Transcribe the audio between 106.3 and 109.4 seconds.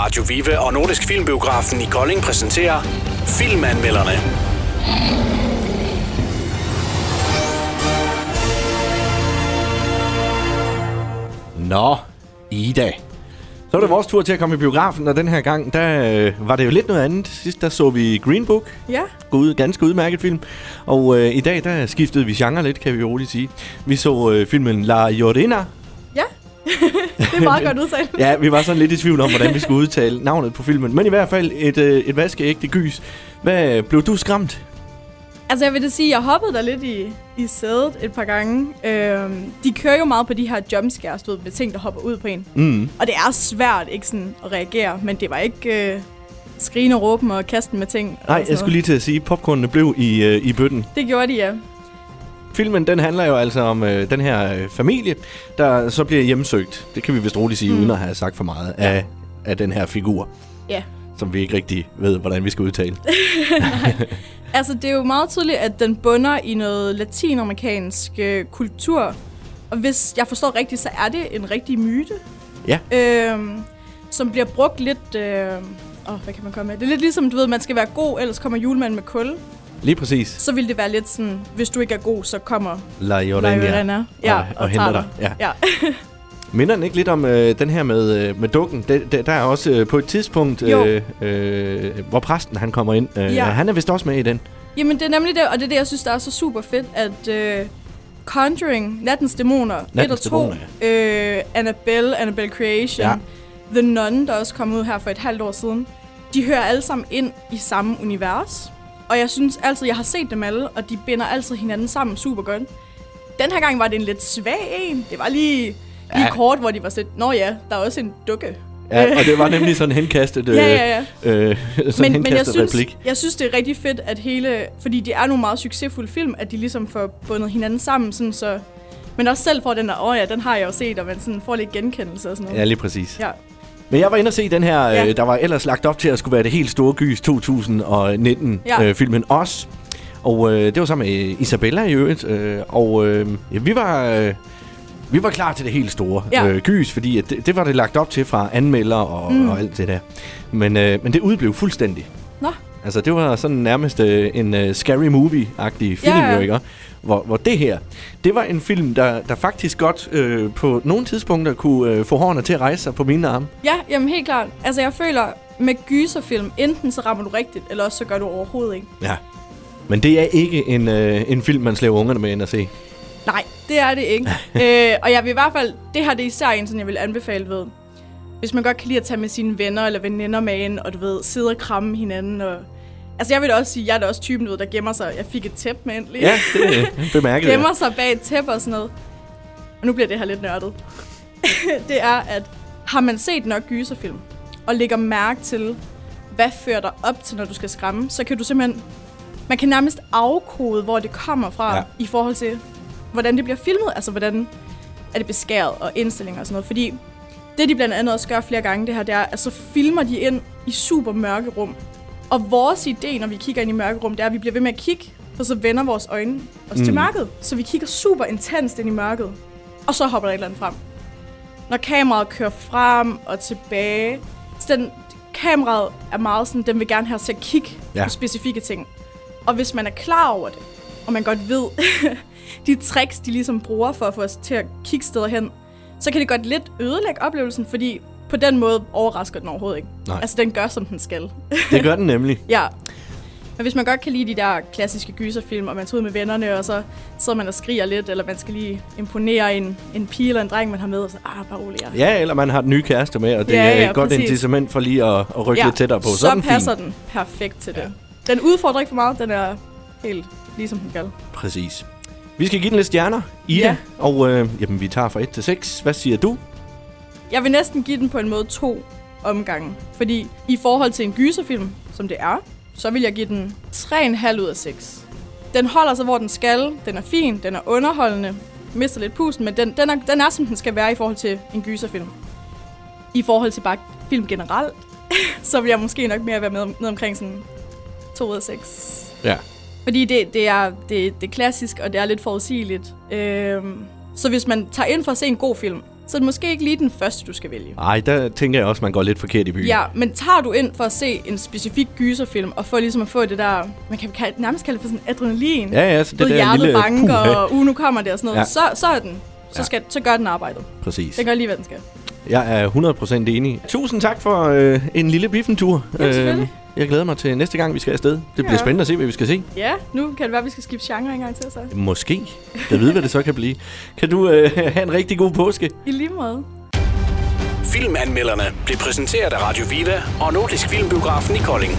de hører alle sammen ind i samme univers. Og jeg